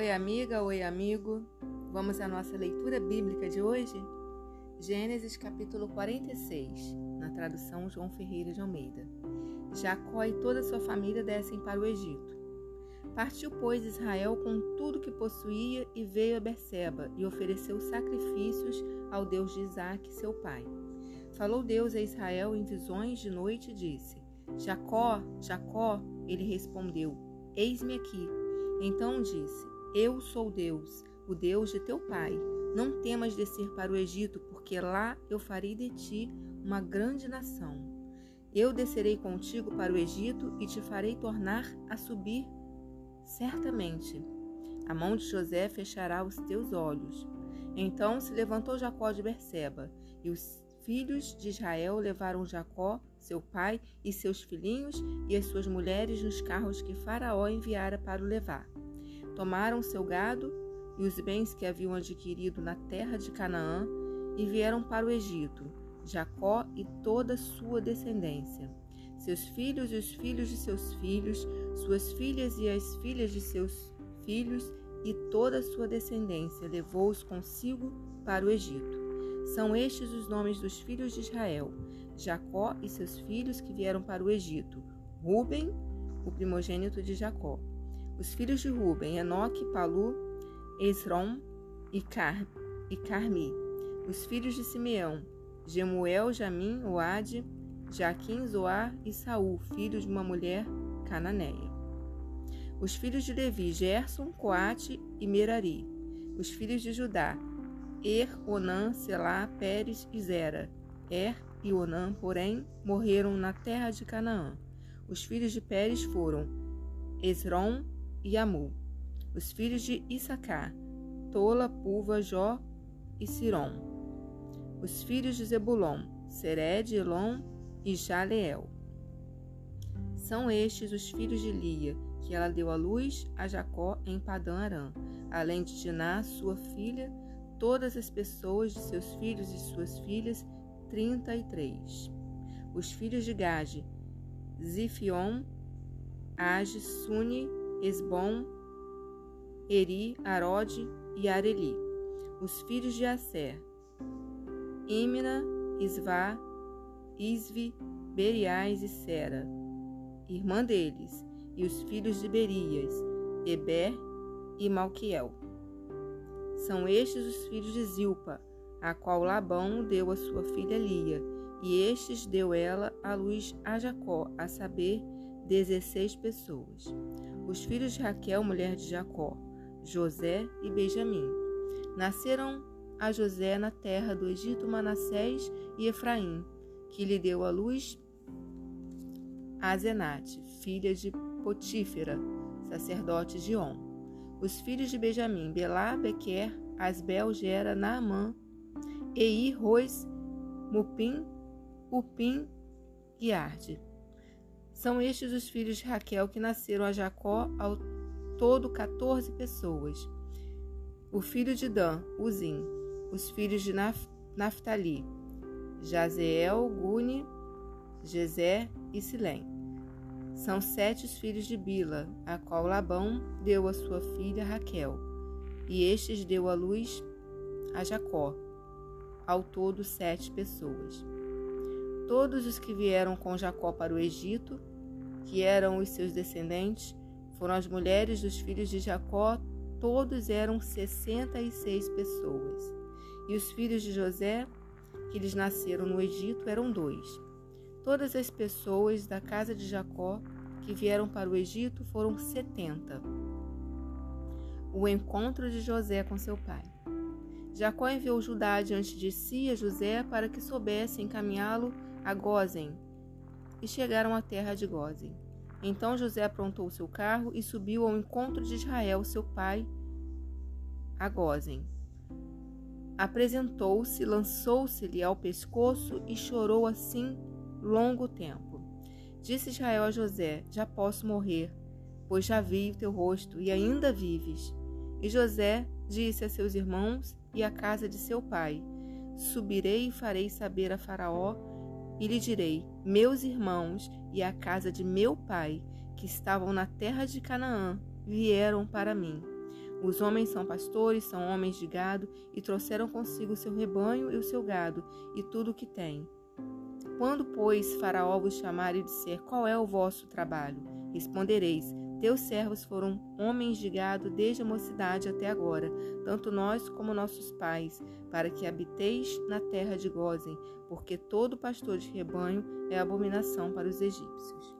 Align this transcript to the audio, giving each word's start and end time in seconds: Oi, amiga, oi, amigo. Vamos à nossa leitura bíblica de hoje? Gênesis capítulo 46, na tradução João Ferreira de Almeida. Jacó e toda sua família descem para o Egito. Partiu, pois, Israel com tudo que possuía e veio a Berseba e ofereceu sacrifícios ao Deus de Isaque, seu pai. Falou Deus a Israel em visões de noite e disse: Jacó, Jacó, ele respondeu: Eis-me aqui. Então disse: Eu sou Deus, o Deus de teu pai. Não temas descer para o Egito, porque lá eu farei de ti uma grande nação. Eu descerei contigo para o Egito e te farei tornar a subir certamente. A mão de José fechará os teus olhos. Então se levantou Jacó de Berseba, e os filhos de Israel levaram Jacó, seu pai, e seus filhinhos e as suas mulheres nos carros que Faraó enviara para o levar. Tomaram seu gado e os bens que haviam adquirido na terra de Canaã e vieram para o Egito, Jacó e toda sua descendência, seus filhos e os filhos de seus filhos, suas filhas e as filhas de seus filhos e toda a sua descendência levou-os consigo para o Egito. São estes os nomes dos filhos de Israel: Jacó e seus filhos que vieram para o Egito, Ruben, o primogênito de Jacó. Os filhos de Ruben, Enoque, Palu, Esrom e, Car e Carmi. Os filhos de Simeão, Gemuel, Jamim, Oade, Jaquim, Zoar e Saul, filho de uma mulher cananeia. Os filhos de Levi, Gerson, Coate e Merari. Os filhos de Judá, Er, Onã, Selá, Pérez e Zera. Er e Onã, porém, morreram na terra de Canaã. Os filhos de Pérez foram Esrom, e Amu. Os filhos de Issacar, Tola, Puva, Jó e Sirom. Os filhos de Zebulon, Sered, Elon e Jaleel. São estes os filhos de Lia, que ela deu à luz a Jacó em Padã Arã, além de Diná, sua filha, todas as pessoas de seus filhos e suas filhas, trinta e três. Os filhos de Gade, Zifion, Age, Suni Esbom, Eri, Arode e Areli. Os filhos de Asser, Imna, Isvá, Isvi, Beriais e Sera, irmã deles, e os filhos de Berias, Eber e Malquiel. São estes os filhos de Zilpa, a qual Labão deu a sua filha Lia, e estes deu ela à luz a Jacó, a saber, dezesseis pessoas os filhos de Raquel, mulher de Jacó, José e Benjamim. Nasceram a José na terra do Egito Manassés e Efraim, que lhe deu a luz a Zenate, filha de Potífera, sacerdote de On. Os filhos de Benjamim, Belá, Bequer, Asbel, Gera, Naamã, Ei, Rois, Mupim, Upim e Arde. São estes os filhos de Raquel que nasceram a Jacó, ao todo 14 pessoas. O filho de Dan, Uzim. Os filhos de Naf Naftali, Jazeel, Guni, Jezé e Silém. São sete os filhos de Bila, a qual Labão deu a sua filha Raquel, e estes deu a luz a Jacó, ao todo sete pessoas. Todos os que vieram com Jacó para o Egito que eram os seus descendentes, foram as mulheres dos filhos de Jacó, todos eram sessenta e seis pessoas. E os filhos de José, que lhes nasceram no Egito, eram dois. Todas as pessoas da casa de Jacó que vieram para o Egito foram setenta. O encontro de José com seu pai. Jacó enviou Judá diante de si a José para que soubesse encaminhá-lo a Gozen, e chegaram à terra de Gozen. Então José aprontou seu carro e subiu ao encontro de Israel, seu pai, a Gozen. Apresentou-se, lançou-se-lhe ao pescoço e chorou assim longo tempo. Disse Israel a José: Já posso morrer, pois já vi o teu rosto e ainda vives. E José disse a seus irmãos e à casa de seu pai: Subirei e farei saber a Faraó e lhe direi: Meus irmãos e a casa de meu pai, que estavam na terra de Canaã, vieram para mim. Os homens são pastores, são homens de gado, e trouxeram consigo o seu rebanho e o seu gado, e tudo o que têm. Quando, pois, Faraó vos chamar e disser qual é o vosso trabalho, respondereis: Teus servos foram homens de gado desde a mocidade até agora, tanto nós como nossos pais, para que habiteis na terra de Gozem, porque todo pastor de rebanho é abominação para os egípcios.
Oi, 0.00 0.10
amiga, 0.10 0.62
oi, 0.62 0.82
amigo. 0.82 1.42
Vamos 1.92 2.22
à 2.22 2.26
nossa 2.26 2.56
leitura 2.56 2.98
bíblica 2.98 3.50
de 3.50 3.60
hoje? 3.60 3.92
Gênesis 4.78 5.36
capítulo 5.36 5.88
46, 5.88 6.96
na 7.18 7.28
tradução 7.28 7.86
João 7.86 8.08
Ferreira 8.08 8.50
de 8.50 8.62
Almeida. 8.62 9.06
Jacó 9.74 10.24
e 10.24 10.32
toda 10.40 10.62
sua 10.62 10.80
família 10.80 11.22
descem 11.22 11.60
para 11.60 11.78
o 11.78 11.84
Egito. 11.84 12.34
Partiu, 13.14 13.50
pois, 13.50 13.84
Israel 13.84 14.38
com 14.38 14.74
tudo 14.78 15.00
que 15.00 15.10
possuía 15.10 15.86
e 15.94 16.06
veio 16.06 16.38
a 16.38 16.40
Berseba 16.40 17.10
e 17.18 17.26
ofereceu 17.26 17.78
sacrifícios 17.78 18.82
ao 19.10 19.26
Deus 19.26 19.52
de 19.52 19.60
Isaque, 19.60 20.14
seu 20.14 20.32
pai. 20.32 20.64
Falou 21.32 21.62
Deus 21.62 21.94
a 21.94 22.00
Israel 22.00 22.56
em 22.56 22.64
visões 22.64 23.18
de 23.18 23.28
noite 23.28 23.70
e 23.70 23.74
disse: 23.74 24.16
Jacó, 24.56 25.20
Jacó, 25.42 26.00
ele 26.26 26.44
respondeu: 26.44 27.14
Eis-me 27.54 27.96
aqui. 27.96 28.26
Então 28.80 29.20
disse: 29.20 29.69
Eu 29.92 30.20
sou 30.20 30.52
Deus, 30.52 31.04
o 31.26 31.34
Deus 31.34 31.72
de 31.72 31.80
teu 31.80 31.98
pai. 31.98 32.32
Não 32.76 33.02
temas 33.02 33.34
descer 33.34 33.68
para 33.70 33.90
o 33.90 33.96
Egito, 33.96 34.38
porque 34.38 34.80
lá 34.80 35.18
eu 35.28 35.36
farei 35.36 35.74
de 35.74 35.90
ti 35.90 36.30
uma 36.64 36.80
grande 36.80 37.26
nação. 37.26 37.76
Eu 38.54 38.72
descerei 38.72 39.16
contigo 39.16 39.72
para 39.72 39.92
o 39.92 39.96
Egito 39.96 40.56
e 40.60 40.66
te 40.66 40.80
farei 40.80 41.16
tornar 41.16 41.66
a 41.88 41.96
subir 41.96 42.46
certamente. 43.24 44.24
A 44.86 44.94
mão 44.94 45.16
de 45.16 45.28
José 45.28 45.68
fechará 45.68 46.22
os 46.22 46.36
teus 46.36 46.72
olhos. 46.72 47.26
Então 47.74 48.20
se 48.20 48.32
levantou 48.32 48.78
Jacó 48.78 49.10
de 49.10 49.24
Berseba, 49.24 49.90
e 50.22 50.30
os 50.30 50.62
filhos 50.84 51.36
de 51.36 51.48
Israel 51.48 51.98
levaram 51.98 52.46
Jacó, 52.46 53.00
seu 53.18 53.40
pai, 53.40 53.80
e 54.04 54.12
seus 54.12 54.40
filhinhos 54.40 55.02
e 55.28 55.34
as 55.34 55.46
suas 55.46 55.66
mulheres 55.66 56.22
nos 56.22 56.40
carros 56.40 56.80
que 56.80 56.94
Faraó 56.94 57.48
enviara 57.48 57.98
para 57.98 58.22
o 58.22 58.26
levar. 58.26 58.68
Tomaram 59.34 59.82
seu 59.82 60.04
gado 60.04 60.52
e 60.98 61.04
os 61.04 61.18
bens 61.20 61.54
que 61.54 61.64
haviam 61.64 61.94
adquirido 61.94 62.60
na 62.60 62.74
terra 62.74 63.16
de 63.16 63.30
Canaã 63.30 63.86
e 64.36 64.44
vieram 64.44 64.82
para 64.82 65.06
o 65.06 65.10
Egito, 65.10 65.64
Jacó 66.04 66.64
e 66.74 66.84
toda 67.02 67.36
sua 67.36 67.80
descendência, 67.80 68.70
seus 69.18 69.44
filhos 69.48 69.92
e 69.92 69.96
os 69.96 70.12
filhos 70.12 70.48
de 70.48 70.56
seus 70.56 70.94
filhos, 70.94 71.46
suas 71.76 72.12
filhas 72.12 72.58
e 72.58 72.68
as 72.68 72.96
filhas 72.96 73.30
de 73.30 73.40
seus 73.40 73.92
filhos 74.24 74.72
e 75.04 75.14
toda 75.30 75.58
a 75.58 75.62
sua 75.62 75.88
descendência 75.88 76.68
levou-os 76.68 77.22
consigo 77.22 77.92
para 78.24 78.44
o 78.44 78.50
Egito. 78.50 78.98
São 79.54 79.74
estes 79.74 80.10
os 80.10 80.28
nomes 80.28 80.60
dos 80.60 80.80
filhos 80.80 81.12
de 81.12 81.20
Israel: 81.20 81.72
Jacó 82.16 82.76
e 82.82 82.88
seus 82.88 83.18
filhos 83.20 83.60
que 83.60 83.72
vieram 83.72 84.02
para 84.02 84.22
o 84.22 84.30
Egito, 84.30 84.82
Ruben, 85.22 85.70
o 86.24 86.30
primogênito 86.30 87.02
de 87.02 87.14
Jacó. 87.14 87.58
Os 88.20 88.34
filhos 88.34 88.60
de 88.60 88.68
Ruben, 88.68 89.16
Enoque, 89.16 89.64
Palu, 89.72 90.14
Esrom 90.78 91.40
e, 91.90 92.02
Car 92.02 92.46
e 92.90 92.96
Carmi. 92.98 93.50
Os 94.06 94.26
filhos 94.26 94.54
de 94.54 94.62
Simeão, 94.62 95.22
Gemuel, 95.66 96.30
Jamim, 96.30 96.84
Oade, 96.84 97.42
Jaquim, 97.90 98.46
Zoar 98.46 98.94
e 99.06 99.12
Saul, 99.14 99.58
filho 99.74 99.98
de 99.98 100.06
uma 100.06 100.22
mulher 100.22 100.66
cananeia. 101.06 101.70
Os 102.78 102.94
filhos 102.94 103.24
de 103.24 103.32
Levi, 103.32 103.72
Gerson, 103.72 104.32
Coate 104.32 105.00
e 105.18 105.26
Merari. 105.26 105.88
Os 106.36 106.50
filhos 106.50 106.82
de 106.82 106.92
Judá, 106.92 107.38
Er, 108.04 108.28
Onã, 108.46 108.92
Selá, 108.92 109.48
Pérez 109.58 110.06
e 110.12 110.20
Zera. 110.20 110.68
Er 111.10 111.34
e 111.62 111.72
Onã, 111.72 112.12
porém, 112.12 112.66
morreram 112.84 113.34
na 113.34 113.54
terra 113.54 113.90
de 113.90 114.04
Canaã. 114.04 114.58
Os 115.08 115.24
filhos 115.24 115.52
de 115.52 115.60
Pérez 115.62 116.04
foram 116.04 116.46
Esrom, 117.22 117.82
e 118.22 118.36
Amu. 118.36 118.72
Os 119.34 119.52
filhos 119.52 119.82
de 119.82 120.04
Issacar, 120.08 120.74
Tola, 121.30 121.68
Puva, 121.68 122.20
Jó 122.20 122.58
e 123.18 123.26
Sirom. 123.26 123.72
Os 124.82 125.02
filhos 125.02 125.36
de 125.36 125.44
Zebulon, 125.44 126.02
Sered, 126.28 126.94
Elon 126.94 127.40
e 127.84 127.94
Jaleel. 127.94 128.68
São 130.16 130.50
estes 130.50 130.92
os 130.92 131.10
filhos 131.10 131.40
de 131.40 131.52
Lia, 131.52 131.96
que 132.20 132.34
ela 132.34 132.48
deu 132.48 132.70
à 132.70 132.76
luz 132.76 133.30
a 133.36 133.46
Jacó 133.46 133.98
em 134.04 134.18
Padã 134.18 134.56
Arã, 134.56 134.92
além 135.30 135.62
de 135.62 135.80
Diná, 135.80 136.22
sua 136.22 136.56
filha, 136.56 137.12
todas 137.58 137.96
as 137.96 138.10
pessoas 138.10 138.72
de 138.72 138.80
seus 138.80 139.14
filhos 139.14 139.52
e 139.52 139.58
suas 139.58 139.98
filhas, 140.00 140.44
trinta 140.88 141.34
e 141.36 141.44
três. 141.44 142.10
Os 142.74 142.90
filhos 142.90 143.24
de 143.24 143.34
Gade, 143.34 143.84
Zifion, 144.62 145.42
Age, 146.36 146.80
Suni 146.80 147.59
Esbom, 147.82 148.44
Eri, 149.68 150.14
Arode 150.22 150.86
e 151.16 151.28
Areli. 151.28 151.74
Os 152.42 152.60
filhos 152.62 152.92
de 152.92 153.06
Asser, 153.06 153.58
Imna, 154.86 155.42
Isvá, 155.78 156.38
Isvi, 157.18 157.74
Beriais 158.14 158.82
e 158.82 158.88
Sera, 158.88 159.46
irmã 160.28 160.62
deles, 160.62 161.24
e 161.56 161.64
os 161.64 161.82
filhos 161.84 162.20
de 162.20 162.28
Berias, 162.28 162.94
Eber 163.46 163.94
e 164.58 164.68
Malquiel. 164.68 165.32
São 166.56 166.86
estes 166.86 167.24
os 167.24 167.48
filhos 167.48 167.72
de 167.72 167.84
Zilpa, 167.84 168.40
a 168.82 168.92
qual 168.92 169.22
Labão 169.22 169.84
deu 169.84 170.10
a 170.10 170.16
sua 170.16 170.42
filha 170.42 170.76
Lia, 170.76 171.22
e 171.62 171.82
estes 171.82 172.26
deu 172.26 172.52
ela 172.52 172.92
à 173.02 173.14
luz 173.14 173.54
a 173.64 173.78
Jacó, 173.78 174.30
a 174.36 174.48
saber, 174.48 175.02
dezesseis 175.46 176.14
pessoas 176.14 176.94
os 177.50 177.64
filhos 177.64 177.94
de 177.94 178.02
Raquel, 178.02 178.44
mulher 178.44 178.76
de 178.76 178.88
Jacó, 178.88 179.36
José 179.84 180.48
e 180.62 180.70
Benjamim. 180.70 181.28
Nasceram 181.96 182.62
a 182.98 183.10
José 183.10 183.58
na 183.58 183.70
terra 183.70 184.14
do 184.14 184.28
Egito 184.28 184.68
Manassés 184.68 185.50
e 185.76 185.88
Efraim, 185.88 186.44
que 186.90 187.04
lhe 187.04 187.18
deu 187.18 187.44
a 187.44 187.50
luz 187.50 187.98
a 189.60 189.76
Zenate, 189.76 190.40
filha 190.62 190.94
de 190.94 191.10
Potífera, 191.42 192.18
sacerdote 192.68 193.40
de 193.40 193.56
On. 193.56 193.76
Os 194.40 194.60
filhos 194.60 194.90
de 194.90 194.96
Benjamim, 194.96 195.52
Belá, 195.52 195.96
Bequer, 195.96 196.56
Asbel, 196.78 197.32
Gera, 197.34 197.74
Naamã, 197.74 198.34
Ei, 199.14 199.50
Rois, 199.50 200.08
Mupim, 200.70 201.26
Upim 201.90 202.48
e 203.20 203.32
Arde. 203.32 203.89
São 204.80 204.98
estes 204.98 205.30
os 205.34 205.46
filhos 205.46 205.76
de 205.76 205.84
Raquel 205.84 206.26
que 206.26 206.40
nasceram 206.40 206.86
a 206.86 206.90
Jacó, 206.90 207.50
ao 207.58 207.76
todo 208.38 208.70
14 208.70 209.30
pessoas. 209.32 210.08
O 211.12 211.20
filho 211.20 211.54
de 211.54 211.68
Dan, 211.68 212.02
Uzim. 212.18 212.64
Os 213.12 213.30
filhos 213.30 213.60
de 213.60 213.74
Naf 213.74 214.08
Naftali, 214.34 215.04
Jazeel, 215.82 216.66
Guni, 216.70 217.26
Jezé 218.02 218.70
e 218.90 219.02
Silém. 219.02 219.46
São 220.34 220.62
sete 220.62 221.04
os 221.04 221.18
filhos 221.18 221.44
de 221.44 221.58
Bila, 221.58 222.08
a 222.24 222.38
qual 222.38 222.66
Labão 222.66 223.20
deu 223.44 223.68
a 223.68 223.74
sua 223.74 224.00
filha 224.00 224.46
Raquel, 224.46 224.98
e 225.68 225.84
estes 225.92 226.24
deu 226.24 226.48
a 226.48 226.54
luz 226.54 227.04
a 227.74 227.84
Jacó, 227.84 228.34
ao 229.26 229.42
todo 229.42 229.84
sete 229.84 230.30
pessoas. 230.30 231.04
Todos 232.08 232.46
os 232.46 232.58
que 232.58 232.72
vieram 232.72 233.14
com 233.14 233.36
Jacó 233.36 233.72
para 233.72 233.92
o 233.92 233.98
Egito 233.98 234.58
que 235.24 235.42
eram 235.42 235.78
os 235.78 235.88
seus 235.88 236.12
descendentes, 236.12 236.94
foram 237.38 237.54
as 237.54 237.66
mulheres 237.66 238.20
dos 238.20 238.38
filhos 238.38 238.68
de 238.68 238.78
Jacó, 238.78 239.38
todos 239.80 240.28
eram 240.28 240.60
sessenta 240.60 241.40
e 241.40 241.50
seis 241.50 241.88
pessoas. 241.88 242.62
E 243.28 243.34
os 243.34 243.50
filhos 243.52 243.82
de 243.82 243.92
José, 243.92 244.46
que 245.10 245.18
lhes 245.18 245.34
nasceram 245.34 245.86
no 245.86 246.00
Egito, 246.00 246.48
eram 246.48 246.70
dois. 246.70 247.06
Todas 247.82 248.14
as 248.14 248.28
pessoas 248.28 249.06
da 249.06 249.20
casa 249.20 249.54
de 249.54 249.66
Jacó 249.66 250.20
que 250.62 250.74
vieram 250.74 251.08
para 251.08 251.30
o 251.30 251.34
Egito 251.34 251.84
foram 251.84 252.18
setenta. 252.18 253.00
O 254.72 254.86
encontro 254.86 255.50
de 255.50 255.60
José 255.60 256.02
com 256.02 256.18
seu 256.18 256.36
pai. 256.36 256.62
Jacó 257.54 257.88
enviou 257.88 258.20
Judá 258.20 258.62
diante 258.62 258.96
de 258.96 259.10
si 259.10 259.50
a 259.50 259.56
José 259.56 260.02
para 260.02 260.28
que 260.28 260.40
soubesse 260.40 261.02
encaminhá-lo 261.02 261.72
a 262.04 262.14
Gozen, 262.14 262.72
e 263.62 263.68
chegaram 263.68 264.14
à 264.14 264.22
terra 264.22 264.54
de 264.54 264.66
Gozen. 264.66 265.14
Então 265.62 265.96
José 265.96 266.24
aprontou 266.24 266.70
seu 266.70 266.88
carro 266.88 267.32
e 267.34 267.42
subiu 267.42 267.86
ao 267.86 267.96
encontro 267.96 268.42
de 268.42 268.54
Israel, 268.54 269.04
seu 269.04 269.22
pai, 269.22 269.66
a 270.98 271.08
Gozen. 271.08 271.66
Apresentou-se, 272.96 274.04
lançou-se-lhe 274.04 275.02
ao 275.02 275.16
pescoço 275.16 276.02
e 276.06 276.16
chorou 276.16 276.66
assim 276.66 277.18
longo 277.62 278.08
tempo. 278.08 278.60
Disse 279.22 279.50
Israel 279.50 279.84
a 279.84 279.90
José: 279.90 280.44
Já 280.50 280.64
posso 280.64 281.06
morrer, 281.06 281.52
pois 282.08 282.24
já 282.24 282.40
vi 282.40 282.72
o 282.74 282.78
teu 282.78 282.90
rosto 282.90 283.40
e 283.40 283.50
ainda 283.50 283.92
vives. 283.92 284.54
E 285.00 285.08
José 285.08 285.66
disse 285.88 286.24
a 286.24 286.28
seus 286.28 286.54
irmãos 286.54 287.16
e 287.34 287.42
à 287.42 287.50
casa 287.50 287.88
de 287.88 287.96
seu 287.96 288.20
pai: 288.22 288.62
Subirei 289.16 289.88
e 289.88 289.92
farei 289.92 290.28
saber 290.30 290.72
a 290.72 290.78
Faraó 290.78 291.49
e 292.00 292.08
lhe 292.08 292.18
direi: 292.18 292.64
Meus 292.84 293.22
irmãos 293.22 293.90
e 294.12 294.22
a 294.22 294.32
casa 294.32 294.72
de 294.72 294.82
meu 294.82 295.14
pai, 295.14 295.62
que 295.96 296.06
estavam 296.06 296.52
na 296.52 296.66
terra 296.66 297.04
de 297.04 297.20
Canaã, 297.20 297.78
vieram 298.06 298.66
para 298.66 298.94
mim. 298.94 299.22
Os 299.82 300.00
homens 300.00 300.30
são 300.30 300.44
pastores, 300.44 301.04
são 301.04 301.22
homens 301.28 301.56
de 301.56 301.66
gado, 301.66 302.08
e 302.34 302.40
trouxeram 302.40 302.88
consigo 302.88 303.34
o 303.34 303.36
seu 303.36 303.54
rebanho 303.54 304.10
e 304.10 304.16
o 304.16 304.22
seu 304.22 304.42
gado, 304.42 304.82
e 305.14 305.22
tudo 305.24 305.50
o 305.50 305.54
que 305.54 305.66
têm. 305.66 306.08
Quando, 306.98 307.24
pois, 307.24 307.74
Faraó 307.76 308.18
vos 308.18 308.34
chamar 308.34 308.74
e 308.74 308.82
disser 308.82 309.20
qual 309.22 309.46
é 309.46 309.56
o 309.56 309.66
vosso 309.66 310.06
trabalho, 310.06 310.62
respondereis: 310.92 311.64
Teus 312.00 312.20
servos 312.20 312.64
foram 312.64 312.98
homens 313.18 313.58
de 313.58 313.68
gado 313.68 314.08
desde 314.08 314.42
a 314.42 314.44
mocidade 314.44 315.08
até 315.08 315.28
agora, 315.28 315.70
tanto 316.04 316.32
nós 316.32 316.68
como 316.70 316.94
nossos 316.94 317.30
pais, 317.32 317.82
para 318.10 318.30
que 318.30 318.46
habiteis 318.46 319.08
na 319.28 319.38
terra 319.38 319.76
de 319.76 319.88
Gozem, 319.88 320.36
porque 320.68 320.96
todo 320.96 321.36
pastor 321.36 321.76
de 321.76 321.90
rebanho 321.90 322.42
é 322.70 322.78
abominação 322.78 323.52
para 323.52 323.68
os 323.68 323.82
egípcios. 323.82 324.59